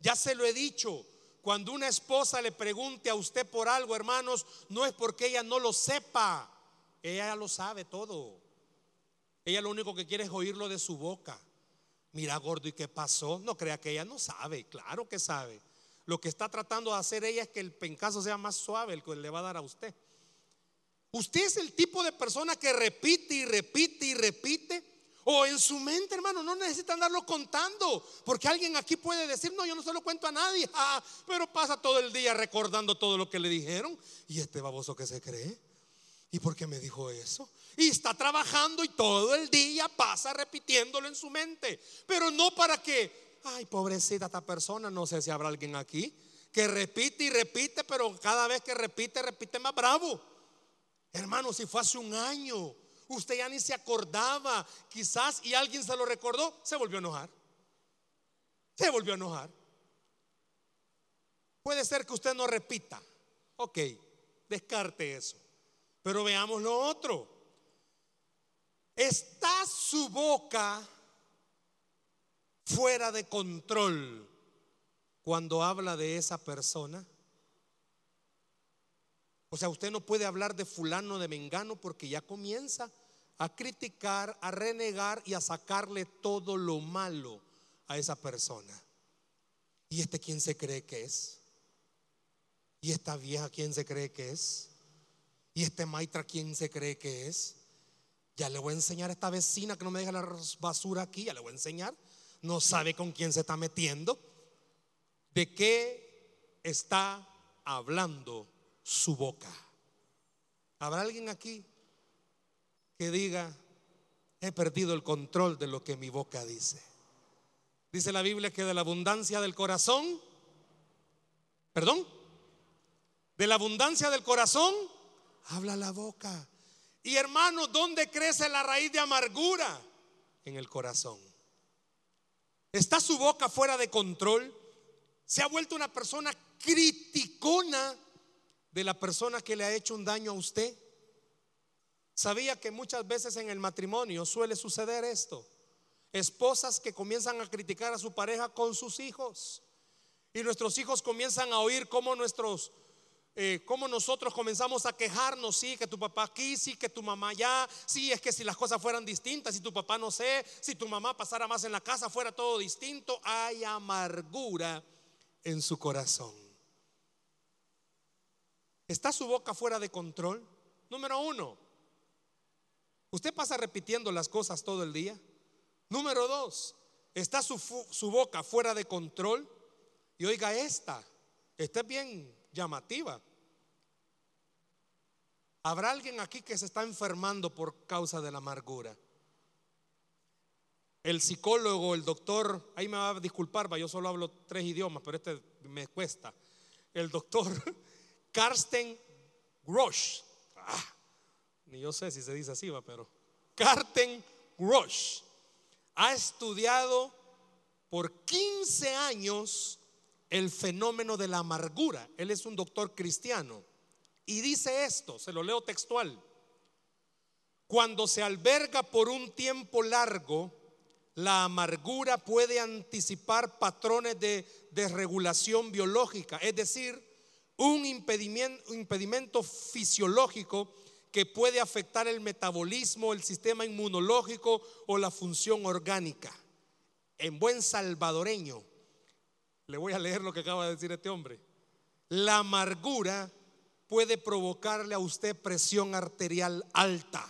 [0.00, 1.06] Ya se lo he dicho.
[1.42, 5.58] Cuando una esposa le pregunte a usted por algo, hermanos, no es porque ella no
[5.58, 6.50] lo sepa.
[7.02, 8.38] Ella lo sabe todo.
[9.44, 11.40] Ella lo único que quiere es oírlo de su boca.
[12.12, 13.38] Mira, gordo, ¿y qué pasó?
[13.38, 14.64] No crea que ella no sabe.
[14.64, 15.60] Claro que sabe.
[16.06, 19.02] Lo que está tratando de hacer ella es que el pencazo sea más suave, el
[19.02, 19.94] que le va a dar a usted.
[21.12, 24.82] Usted es el tipo de persona que repite y repite y repite.
[25.32, 28.04] O en su mente, hermano, no necesita andarlo contando.
[28.24, 30.68] Porque alguien aquí puede decir, no, yo no se lo cuento a nadie.
[30.82, 33.96] Ah, pero pasa todo el día recordando todo lo que le dijeron.
[34.28, 35.58] ¿Y este baboso que se cree?
[36.30, 37.48] ¿Y por qué me dijo eso?
[37.76, 41.78] Y está trabajando y todo el día pasa repitiéndolo en su mente.
[42.06, 46.12] Pero no para que, ay, pobrecita esta persona, no sé si habrá alguien aquí
[46.50, 50.20] que repite y repite, pero cada vez que repite, repite más bravo.
[51.12, 52.74] Hermano, si fue hace un año,
[53.14, 57.30] usted ya ni se acordaba, quizás, y alguien se lo recordó, se volvió a enojar.
[58.76, 59.50] Se volvió a enojar.
[61.62, 63.02] Puede ser que usted no repita.
[63.56, 63.78] Ok,
[64.48, 65.36] descarte eso.
[66.02, 67.28] Pero veamos lo otro.
[68.96, 70.86] ¿Está su boca
[72.64, 74.28] fuera de control
[75.22, 77.06] cuando habla de esa persona?
[79.50, 82.90] O sea, usted no puede hablar de fulano, de mengano, porque ya comienza
[83.40, 87.40] a criticar, a renegar y a sacarle todo lo malo
[87.88, 88.84] a esa persona.
[89.88, 91.40] ¿Y este quién se cree que es?
[92.82, 94.68] ¿Y esta vieja quién se cree que es?
[95.54, 97.56] ¿Y este maitra quién se cree que es?
[98.36, 101.24] Ya le voy a enseñar a esta vecina que no me deja la basura aquí,
[101.24, 101.94] ya le voy a enseñar.
[102.42, 104.20] No sabe con quién se está metiendo.
[105.32, 107.26] ¿De qué está
[107.64, 108.46] hablando
[108.82, 109.50] su boca?
[110.78, 111.64] ¿Habrá alguien aquí
[113.00, 113.50] que diga,
[114.42, 116.82] he perdido el control de lo que mi boca dice?
[117.90, 120.20] Dice la Biblia que de la abundancia del corazón,
[121.72, 122.06] perdón,
[123.38, 124.74] de la abundancia del corazón,
[125.44, 126.46] habla la boca.
[127.02, 129.80] Y hermano, ¿dónde crece la raíz de amargura?
[130.44, 131.18] En el corazón.
[132.70, 134.54] ¿Está su boca fuera de control?
[135.24, 137.96] ¿Se ha vuelto una persona criticona
[138.70, 140.76] de la persona que le ha hecho un daño a usted?
[142.20, 145.42] ¿Sabía que muchas veces en el matrimonio suele suceder esto?
[146.12, 149.62] Esposas que comienzan a criticar a su pareja con sus hijos.
[150.34, 152.72] Y nuestros hijos comienzan a oír cómo nuestros
[153.36, 157.30] eh, cómo nosotros comenzamos a quejarnos, sí, que tu papá aquí, sí, que tu mamá
[157.30, 160.74] allá, sí, es que si las cosas fueran distintas, si tu papá no sé, si
[160.74, 164.84] tu mamá pasara más en la casa, fuera todo distinto, hay amargura
[165.42, 166.34] en su corazón.
[168.86, 170.46] ¿Está su boca fuera de control?
[170.90, 171.69] Número uno,
[173.10, 175.18] ¿usted pasa repitiendo las cosas todo el día?
[175.88, 176.76] Número dos,
[177.14, 179.48] ¿está su, su boca fuera de control?
[180.18, 181.04] Y oiga esta,
[181.56, 183.20] está bien llamativa.
[185.62, 188.96] ¿Habrá alguien aquí que se está enfermando por causa de la amargura?
[191.02, 195.16] El psicólogo, el doctor, ahí me va a disculpar, yo solo hablo tres idiomas, pero
[195.16, 196.32] este me cuesta.
[196.92, 197.50] El doctor
[198.32, 198.98] Karsten
[199.62, 200.22] Grosch,
[200.56, 200.94] ah,
[201.70, 203.08] ni yo sé si se dice así, va, pero
[203.54, 204.22] Karsten
[204.58, 205.22] Grosch
[205.94, 207.12] ha estudiado
[207.88, 209.78] por 15 años
[210.28, 212.08] el fenómeno de la amargura.
[212.16, 213.62] Él es un doctor cristiano.
[214.26, 216.20] Y dice esto, se lo leo textual.
[217.66, 220.52] Cuando se alberga por un tiempo largo,
[221.14, 227.00] la amargura puede anticipar patrones de desregulación biológica, es decir,
[227.56, 230.72] un impedimento, impedimento fisiológico
[231.10, 236.32] que puede afectar el metabolismo, el sistema inmunológico o la función orgánica.
[237.18, 238.62] En buen salvadoreño,
[239.66, 241.40] le voy a leer lo que acaba de decir este hombre.
[242.08, 243.30] La amargura
[243.86, 247.26] puede provocarle a usted presión arterial alta,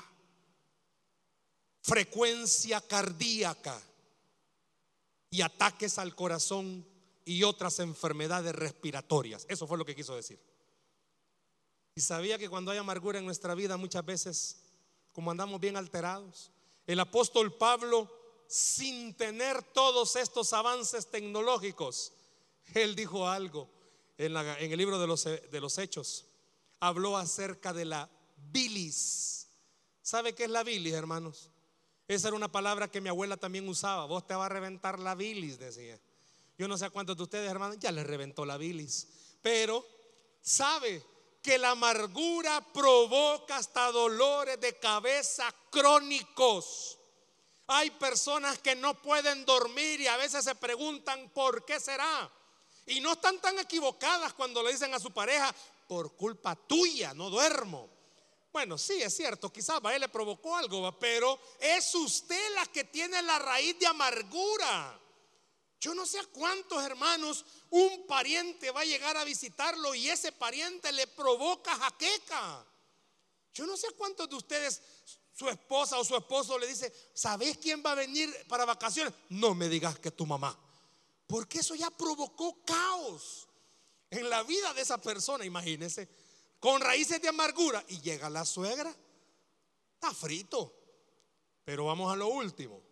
[1.82, 3.80] frecuencia cardíaca
[5.30, 6.86] y ataques al corazón
[7.24, 9.46] y otras enfermedades respiratorias.
[9.48, 10.38] Eso fue lo que quiso decir.
[11.94, 14.62] Y sabía que cuando hay amargura en nuestra vida muchas veces,
[15.12, 16.50] como andamos bien alterados,
[16.86, 18.08] el apóstol Pablo,
[18.46, 22.12] sin tener todos estos avances tecnológicos,
[22.74, 23.68] él dijo algo
[24.18, 26.26] en, el libro de los, de los Hechos.
[26.80, 28.10] Habló acerca de la
[28.50, 29.48] bilis.
[30.02, 31.50] ¿Sabe qué es la bilis, hermanos?
[32.08, 34.06] Esa era una palabra que mi abuela también usaba.
[34.06, 36.00] Vos te va a reventar la bilis, decía.
[36.58, 39.06] Yo no sé a cuántos de ustedes, hermanos, ya les reventó la bilis.
[39.40, 39.86] Pero
[40.42, 41.04] sabe
[41.42, 46.98] que la amargura provoca hasta dolores de cabeza crónicos.
[47.66, 52.30] Hay personas que no pueden dormir y a veces se preguntan por qué será.
[52.86, 55.54] Y no están tan equivocadas cuando le dicen a su pareja,
[55.86, 57.88] por culpa tuya, no duermo.
[58.52, 62.84] Bueno, sí, es cierto, quizás a él le provocó algo, pero es usted la que
[62.84, 64.99] tiene la raíz de amargura.
[65.80, 70.30] Yo no sé a cuántos hermanos un pariente va a llegar a visitarlo y ese
[70.30, 72.66] pariente le provoca jaqueca.
[73.54, 74.82] Yo no sé a cuántos de ustedes
[75.32, 79.14] su esposa o su esposo le dice, ¿sabes quién va a venir para vacaciones?
[79.30, 80.56] No me digas que tu mamá.
[81.26, 83.48] Porque eso ya provocó caos
[84.10, 86.08] en la vida de esa persona, imagínense,
[86.58, 87.82] con raíces de amargura.
[87.88, 88.94] Y llega la suegra,
[89.94, 90.74] está frito.
[91.64, 92.89] Pero vamos a lo último.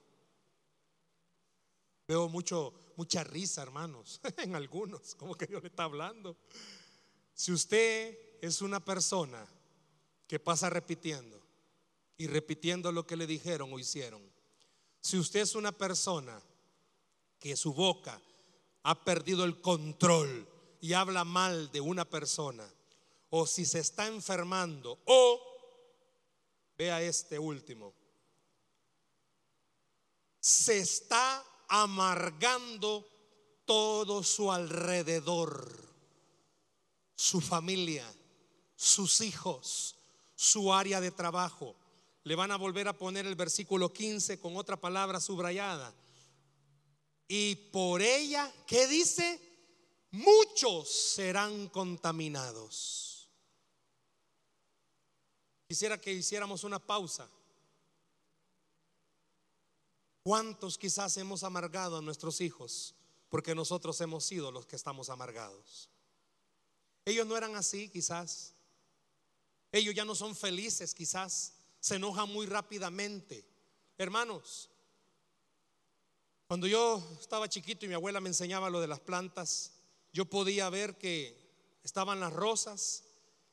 [2.08, 6.38] Veo mucho, mucha risa, hermanos, en algunos, como que Dios le está hablando.
[7.34, 9.46] Si usted es una persona
[10.26, 11.38] que pasa repitiendo
[12.16, 14.22] y repitiendo lo que le dijeron o hicieron,
[15.02, 16.40] si usted es una persona
[17.38, 18.18] que su boca
[18.84, 20.48] ha perdido el control
[20.80, 22.66] y habla mal de una persona,
[23.28, 25.42] o si se está enfermando, o
[26.78, 27.92] vea este último,
[30.40, 33.06] se está amargando
[33.64, 35.76] todo su alrededor,
[37.14, 38.10] su familia,
[38.74, 39.94] sus hijos,
[40.34, 41.76] su área de trabajo.
[42.24, 45.94] Le van a volver a poner el versículo 15 con otra palabra subrayada.
[47.26, 49.40] Y por ella, ¿qué dice?
[50.10, 53.28] Muchos serán contaminados.
[55.66, 57.28] Quisiera que hiciéramos una pausa
[60.28, 62.94] ¿Cuántos quizás hemos amargado a nuestros hijos
[63.30, 65.88] porque nosotros hemos sido los que estamos amargados?
[67.06, 68.52] Ellos no eran así quizás.
[69.72, 71.54] Ellos ya no son felices quizás.
[71.80, 73.42] Se enojan muy rápidamente.
[73.96, 74.68] Hermanos,
[76.46, 79.72] cuando yo estaba chiquito y mi abuela me enseñaba lo de las plantas,
[80.12, 83.02] yo podía ver que estaban las rosas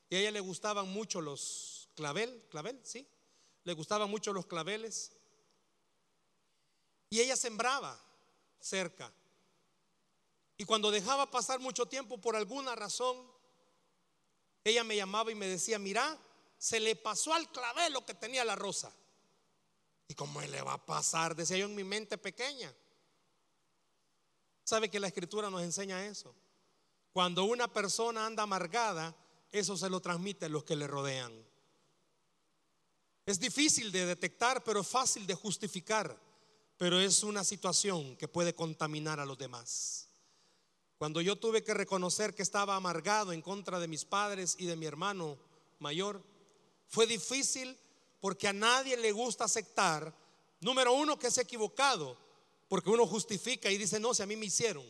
[0.10, 3.08] y a ella le gustaban mucho los clavel, clavel, sí,
[3.64, 5.14] le gustaban mucho los claveles
[7.10, 8.00] y ella sembraba
[8.60, 9.12] cerca.
[10.58, 13.30] Y cuando dejaba pasar mucho tiempo por alguna razón,
[14.64, 16.18] ella me llamaba y me decía, mira,
[16.58, 18.92] se le pasó al clavel lo que tenía la rosa.
[20.08, 21.36] ¿Y cómo le va a pasar?
[21.36, 22.74] Decía yo en mi mente pequeña.
[24.64, 26.34] ¿Sabe que la escritura nos enseña eso?
[27.12, 29.16] Cuando una persona anda amargada,
[29.52, 31.32] eso se lo transmite a los que le rodean.
[33.26, 36.25] Es difícil de detectar, pero fácil de justificar
[36.78, 40.10] pero es una situación que puede contaminar a los demás.
[40.98, 44.76] Cuando yo tuve que reconocer que estaba amargado en contra de mis padres y de
[44.76, 45.38] mi hermano
[45.80, 46.24] mayor,
[46.88, 47.78] fue difícil
[48.20, 50.14] porque a nadie le gusta aceptar,
[50.62, 52.18] número uno, que es equivocado,
[52.68, 54.86] porque uno justifica y dice, no, si a mí me hicieron.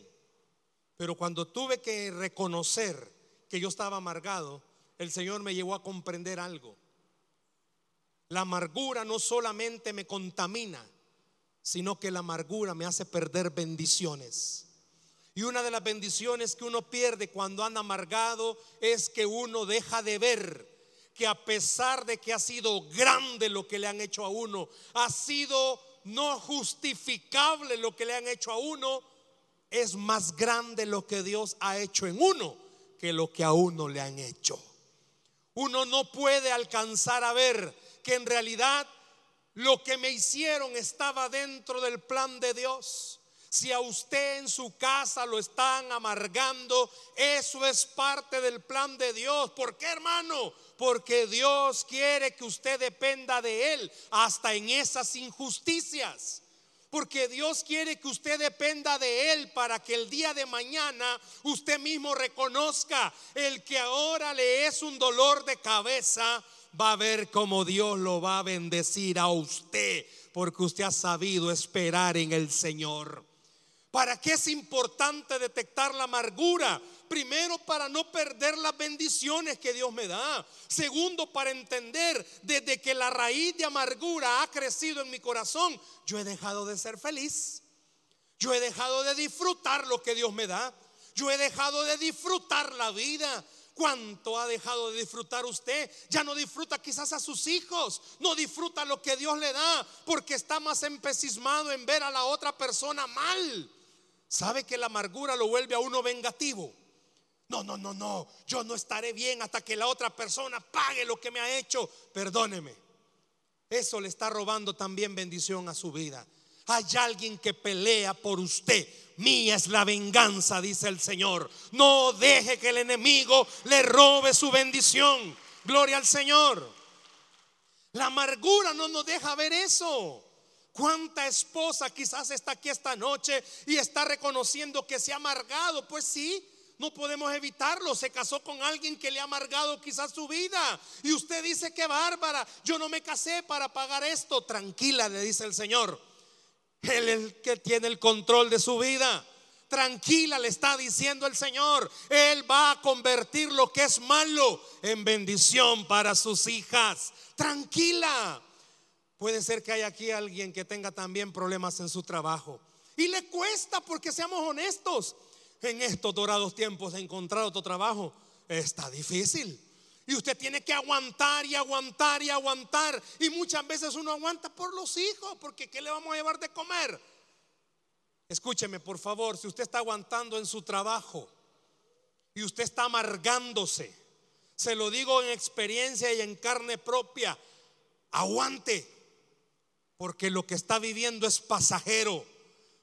[0.96, 3.12] Pero cuando tuve que reconocer
[3.48, 4.62] que yo estaba amargado,
[4.98, 6.76] el Señor me llevó a comprender algo.
[8.28, 10.84] La amargura no solamente me contamina,
[11.66, 14.66] sino que la amargura me hace perder bendiciones.
[15.34, 20.00] Y una de las bendiciones que uno pierde cuando anda amargado es que uno deja
[20.00, 20.68] de ver
[21.12, 24.68] que a pesar de que ha sido grande lo que le han hecho a uno,
[24.94, 29.02] ha sido no justificable lo que le han hecho a uno,
[29.68, 32.56] es más grande lo que Dios ha hecho en uno
[33.00, 34.56] que lo que a uno le han hecho.
[35.54, 38.86] Uno no puede alcanzar a ver que en realidad
[39.56, 43.20] lo que me hicieron estaba dentro del plan de Dios.
[43.48, 49.14] Si a usted en su casa lo están amargando, eso es parte del plan de
[49.14, 49.52] Dios.
[49.52, 50.52] ¿Por qué, hermano?
[50.76, 56.42] Porque Dios quiere que usted dependa de Él hasta en esas injusticias.
[56.90, 61.78] Porque Dios quiere que usted dependa de Él para que el día de mañana usted
[61.78, 66.44] mismo reconozca el que ahora le es un dolor de cabeza
[66.78, 71.50] va a ver cómo Dios lo va a bendecir a usted, porque usted ha sabido
[71.50, 73.24] esperar en el Señor.
[73.90, 76.80] ¿Para qué es importante detectar la amargura?
[77.08, 80.46] Primero, para no perder las bendiciones que Dios me da.
[80.68, 86.18] Segundo, para entender desde que la raíz de amargura ha crecido en mi corazón, yo
[86.18, 87.62] he dejado de ser feliz.
[88.38, 90.74] Yo he dejado de disfrutar lo que Dios me da.
[91.14, 93.44] Yo he dejado de disfrutar la vida.
[93.76, 95.90] ¿Cuánto ha dejado de disfrutar usted?
[96.08, 100.32] Ya no disfruta quizás a sus hijos, no disfruta lo que Dios le da, porque
[100.32, 103.70] está más empecismado en ver a la otra persona mal.
[104.28, 106.72] ¿Sabe que la amargura lo vuelve a uno vengativo?
[107.48, 111.20] No, no, no, no, yo no estaré bien hasta que la otra persona pague lo
[111.20, 111.86] que me ha hecho.
[112.14, 112.74] Perdóneme.
[113.68, 116.26] Eso le está robando también bendición a su vida.
[116.66, 118.86] Hay alguien que pelea por usted.
[119.18, 121.50] Mía es la venganza, dice el Señor.
[121.72, 125.36] No deje que el enemigo le robe su bendición.
[125.64, 126.70] Gloria al Señor.
[127.92, 130.22] La amargura no nos deja ver eso.
[130.72, 135.88] ¿Cuánta esposa quizás está aquí esta noche y está reconociendo que se ha amargado?
[135.88, 136.46] Pues sí,
[136.76, 137.94] no podemos evitarlo.
[137.94, 140.78] Se casó con alguien que le ha amargado quizás su vida.
[141.02, 144.42] Y usted dice que bárbara, yo no me casé para pagar esto.
[144.42, 145.98] Tranquila, le dice el Señor.
[146.82, 149.26] Él es el que tiene el control de su vida.
[149.68, 151.90] Tranquila, le está diciendo el Señor.
[152.08, 157.12] Él va a convertir lo que es malo en bendición para sus hijas.
[157.34, 158.40] Tranquila.
[159.18, 162.60] Puede ser que haya aquí alguien que tenga también problemas en su trabajo.
[162.96, 165.16] Y le cuesta porque seamos honestos.
[165.62, 168.12] En estos dorados tiempos de encontrar otro trabajo
[168.48, 169.65] está difícil.
[170.06, 173.02] Y usted tiene que aguantar y aguantar y aguantar.
[173.18, 176.48] Y muchas veces uno aguanta por los hijos, porque ¿qué le vamos a llevar de
[176.50, 177.00] comer?
[178.28, 181.28] Escúcheme, por favor, si usted está aguantando en su trabajo
[182.34, 183.94] y usted está amargándose,
[184.54, 187.38] se lo digo en experiencia y en carne propia,
[188.10, 188.88] aguante,
[189.96, 192.24] porque lo que está viviendo es pasajero,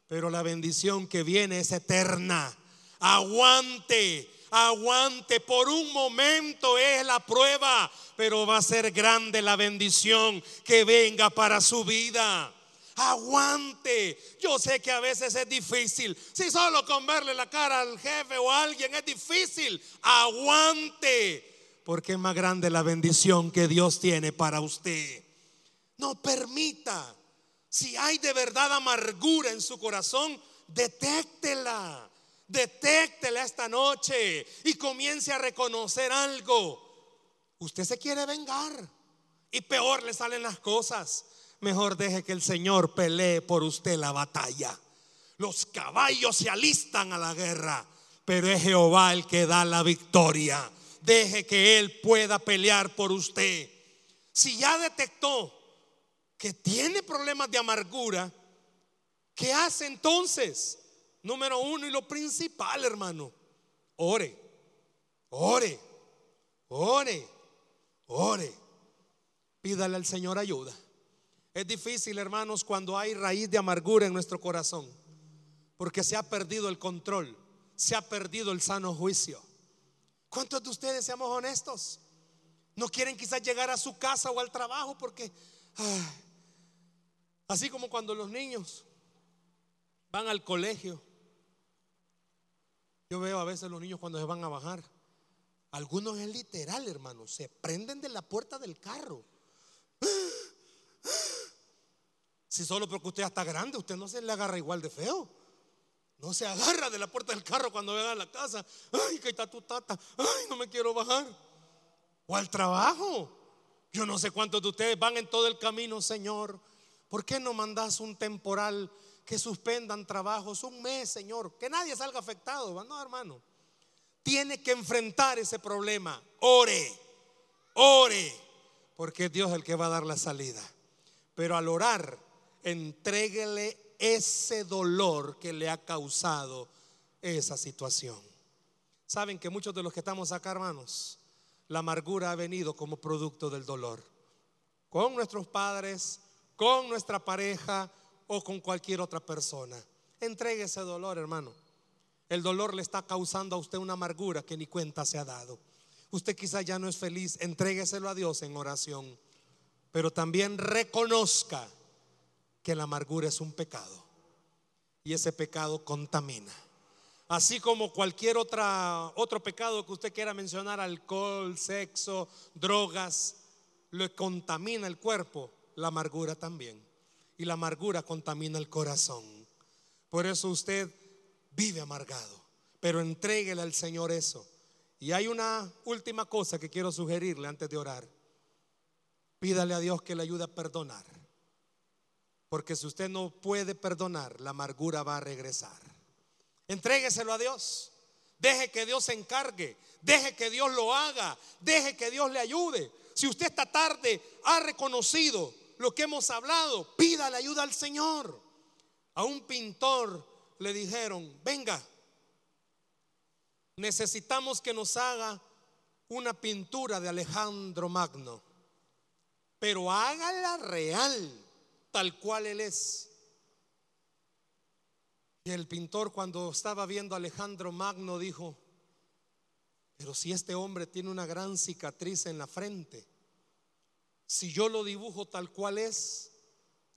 [0.07, 2.55] pero la bendición que viene es eterna.
[2.99, 10.43] Aguante, aguante, por un momento es la prueba, pero va a ser grande la bendición
[10.63, 12.53] que venga para su vida.
[12.95, 14.37] Aguante.
[14.39, 16.15] Yo sé que a veces es difícil.
[16.33, 21.81] Si solo con verle la cara al jefe o a alguien es difícil, aguante.
[21.83, 25.23] Porque es más grande la bendición que Dios tiene para usted.
[25.97, 27.15] No permita.
[27.67, 32.07] Si hay de verdad amargura en su corazón, detéctela.
[32.47, 37.55] Detéctela esta noche y comience a reconocer algo.
[37.59, 38.71] Usted se quiere vengar
[39.51, 41.25] y peor le salen las cosas.
[41.61, 44.77] Mejor deje que el Señor pelee por usted la batalla.
[45.37, 47.85] Los caballos se alistan a la guerra,
[48.25, 50.69] pero es Jehová el que da la victoria.
[51.01, 53.69] Deje que Él pueda pelear por usted.
[54.31, 55.53] Si ya detectó
[56.37, 58.31] que tiene problemas de amargura,
[59.33, 60.79] ¿qué hace entonces?
[61.23, 63.31] Número uno y lo principal, hermano,
[63.95, 64.37] ore,
[65.29, 65.79] ore,
[66.67, 67.27] ore,
[68.07, 68.53] ore.
[69.61, 70.73] Pídale al Señor ayuda.
[71.53, 74.85] Es difícil, hermanos, cuando hay raíz de amargura en nuestro corazón,
[75.77, 77.37] porque se ha perdido el control,
[77.75, 79.41] se ha perdido el sano juicio.
[80.27, 82.01] ¿Cuántos de ustedes, seamos honestos,
[82.75, 85.31] no quieren quizás llegar a su casa o al trabajo porque,
[87.47, 88.83] así como cuando los niños
[90.11, 91.01] van al colegio,
[93.13, 94.83] yo veo a veces los niños cuando se van a bajar.
[95.69, 97.27] Algunos es literal, hermano.
[97.27, 99.23] Se prenden de la puerta del carro.
[102.47, 105.29] Si solo porque usted ya está grande, usted no se le agarra igual de feo.
[106.17, 108.65] No se agarra de la puerta del carro cuando venga a la casa.
[108.91, 109.95] Ay, que está tu tata.
[110.17, 111.27] Ay, no me quiero bajar.
[112.25, 113.29] O al trabajo.
[113.91, 116.59] Yo no sé cuántos de ustedes van en todo el camino, Señor.
[117.09, 118.91] ¿Por qué no mandas un temporal
[119.25, 123.41] que suspendan trabajos un mes, Señor, que nadie salga afectado, no, hermano.
[124.21, 126.21] Tiene que enfrentar ese problema.
[126.39, 126.99] Ore,
[127.73, 128.33] ore,
[128.95, 130.61] porque Dios es el que va a dar la salida.
[131.35, 132.17] Pero al orar,
[132.63, 136.69] entréguele ese dolor que le ha causado
[137.21, 138.19] esa situación.
[139.05, 141.19] Saben que muchos de los que estamos acá, hermanos,
[141.67, 144.03] la amargura ha venido como producto del dolor.
[144.89, 146.19] Con nuestros padres,
[146.55, 147.91] con nuestra pareja,
[148.27, 149.81] o con cualquier otra persona.
[150.19, 151.53] Entregue ese dolor, hermano.
[152.29, 155.59] El dolor le está causando a usted una amargura que ni cuenta se ha dado.
[156.11, 159.17] Usted quizá ya no es feliz, entrégueselo a Dios en oración.
[159.91, 161.67] Pero también reconozca
[162.61, 164.03] que la amargura es un pecado.
[165.03, 166.53] Y ese pecado contamina.
[167.27, 173.35] Así como cualquier otra, otro pecado que usted quiera mencionar, alcohol, sexo, drogas,
[173.91, 176.92] le contamina el cuerpo, la amargura también
[177.37, 179.23] y la amargura contamina el corazón.
[180.09, 180.89] Por eso usted
[181.51, 182.43] vive amargado.
[182.79, 184.45] Pero entréguele al Señor eso.
[184.99, 188.07] Y hay una última cosa que quiero sugerirle antes de orar.
[189.39, 191.05] Pídale a Dios que le ayude a perdonar.
[192.49, 195.79] Porque si usted no puede perdonar, la amargura va a regresar.
[196.67, 197.91] Entrégueselo a Dios.
[198.37, 199.77] Deje que Dios se encargue.
[200.01, 201.37] Deje que Dios lo haga.
[201.59, 202.91] Deje que Dios le ayude.
[203.15, 208.41] Si usted esta tarde ha reconocido lo que hemos hablado, pídale ayuda al Señor.
[209.15, 211.81] A un pintor le dijeron, venga,
[213.77, 215.41] necesitamos que nos haga
[216.09, 218.41] una pintura de Alejandro Magno,
[219.59, 221.45] pero hágala real,
[221.91, 223.09] tal cual él es.
[225.45, 228.57] Y el pintor cuando estaba viendo a Alejandro Magno dijo,
[229.97, 233.07] pero si este hombre tiene una gran cicatriz en la frente,
[234.33, 236.31] si yo lo dibujo tal cual es,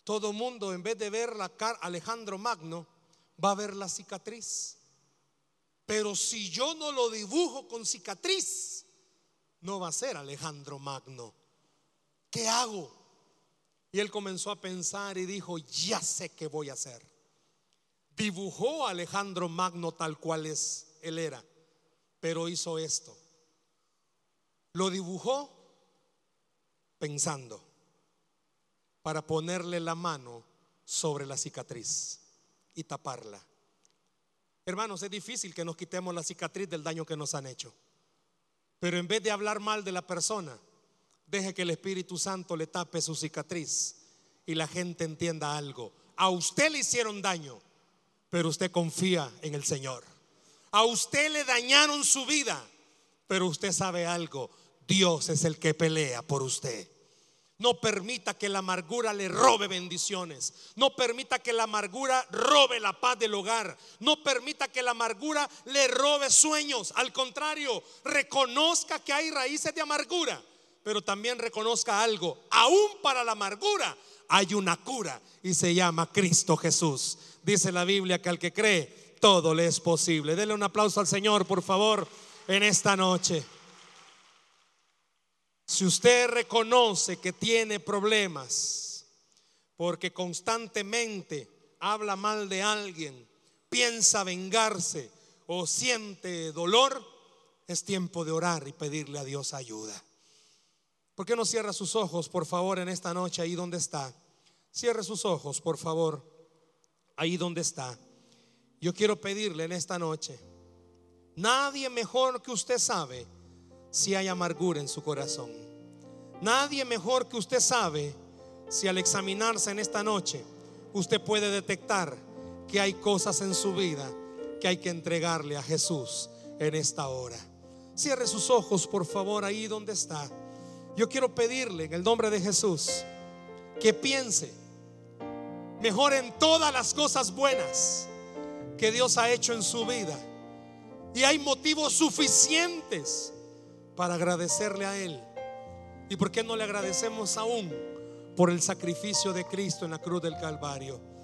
[0.05, 2.87] todo mundo en vez de ver la cara Alejandro Magno,
[3.45, 4.78] va a ver la cicatriz.
[5.84, 8.87] Pero si yo no lo dibujo con cicatriz,
[9.61, 11.34] no va a ser Alejandro Magno.
[12.30, 12.91] ¿Qué hago?
[13.93, 17.07] Y él comenzó a pensar y dijo, ya sé qué voy a hacer.
[18.16, 21.45] Dibujó a Alejandro Magno tal cual es, él era,
[22.18, 23.14] pero hizo esto.
[24.72, 25.55] Lo dibujó
[26.99, 27.62] pensando
[29.03, 30.44] para ponerle la mano
[30.84, 32.20] sobre la cicatriz
[32.74, 33.40] y taparla.
[34.64, 37.72] Hermanos, es difícil que nos quitemos la cicatriz del daño que nos han hecho.
[38.80, 40.59] Pero en vez de hablar mal de la persona,
[41.26, 43.97] deje que el Espíritu Santo le tape su cicatriz
[44.44, 45.92] y la gente entienda algo.
[46.16, 47.61] A usted le hicieron daño,
[48.28, 50.05] pero usted confía en el Señor.
[50.72, 52.62] A usted le dañaron su vida,
[53.26, 54.51] pero usted sabe algo.
[54.87, 56.89] Dios es el que pelea por usted.
[57.59, 60.53] No permita que la amargura le robe bendiciones.
[60.74, 63.76] No permita que la amargura robe la paz del hogar.
[64.01, 66.93] No permita que la amargura le robe sueños.
[66.97, 70.43] Al contrario, reconozca que hay raíces de amargura.
[70.82, 72.45] Pero también reconozca algo.
[72.51, 73.97] Aún para la amargura
[74.28, 77.16] hay una cura y se llama Cristo Jesús.
[77.43, 80.37] Dice la Biblia que al que cree todo le es posible.
[80.37, 82.07] Dele un aplauso al Señor, por favor,
[82.49, 83.43] en esta noche.
[85.77, 89.05] Si usted reconoce que tiene problemas
[89.77, 93.29] porque constantemente habla mal de alguien,
[93.68, 95.11] piensa vengarse
[95.47, 97.05] o siente dolor,
[97.66, 100.03] es tiempo de orar y pedirle a Dios ayuda.
[101.14, 104.11] ¿Por qué no cierra sus ojos, por favor, en esta noche ahí donde está?
[104.72, 106.24] Cierre sus ojos, por favor,
[107.16, 107.99] ahí donde está.
[108.81, 110.41] Yo quiero pedirle en esta noche,
[111.35, 113.27] nadie mejor que usted sabe
[113.97, 115.51] si hay amargura en su corazón.
[116.42, 118.12] Nadie mejor que usted sabe
[118.68, 120.44] si al examinarse en esta noche
[120.92, 122.14] usted puede detectar
[122.68, 124.07] que hay cosas en su vida
[124.61, 126.28] que hay que entregarle a Jesús
[126.59, 127.38] en esta hora.
[127.94, 130.28] Cierre sus ojos, por favor, ahí donde está.
[130.94, 133.03] Yo quiero pedirle en el nombre de Jesús
[133.80, 134.53] que piense
[135.80, 138.09] mejor en todas las cosas buenas
[138.76, 140.18] que Dios ha hecho en su vida.
[141.14, 143.32] Y hay motivos suficientes
[143.97, 145.20] para agradecerle a Él.
[146.09, 147.74] ¿Y por qué no le agradecemos aún
[148.36, 151.01] por el sacrificio de Cristo en la cruz del Calvario?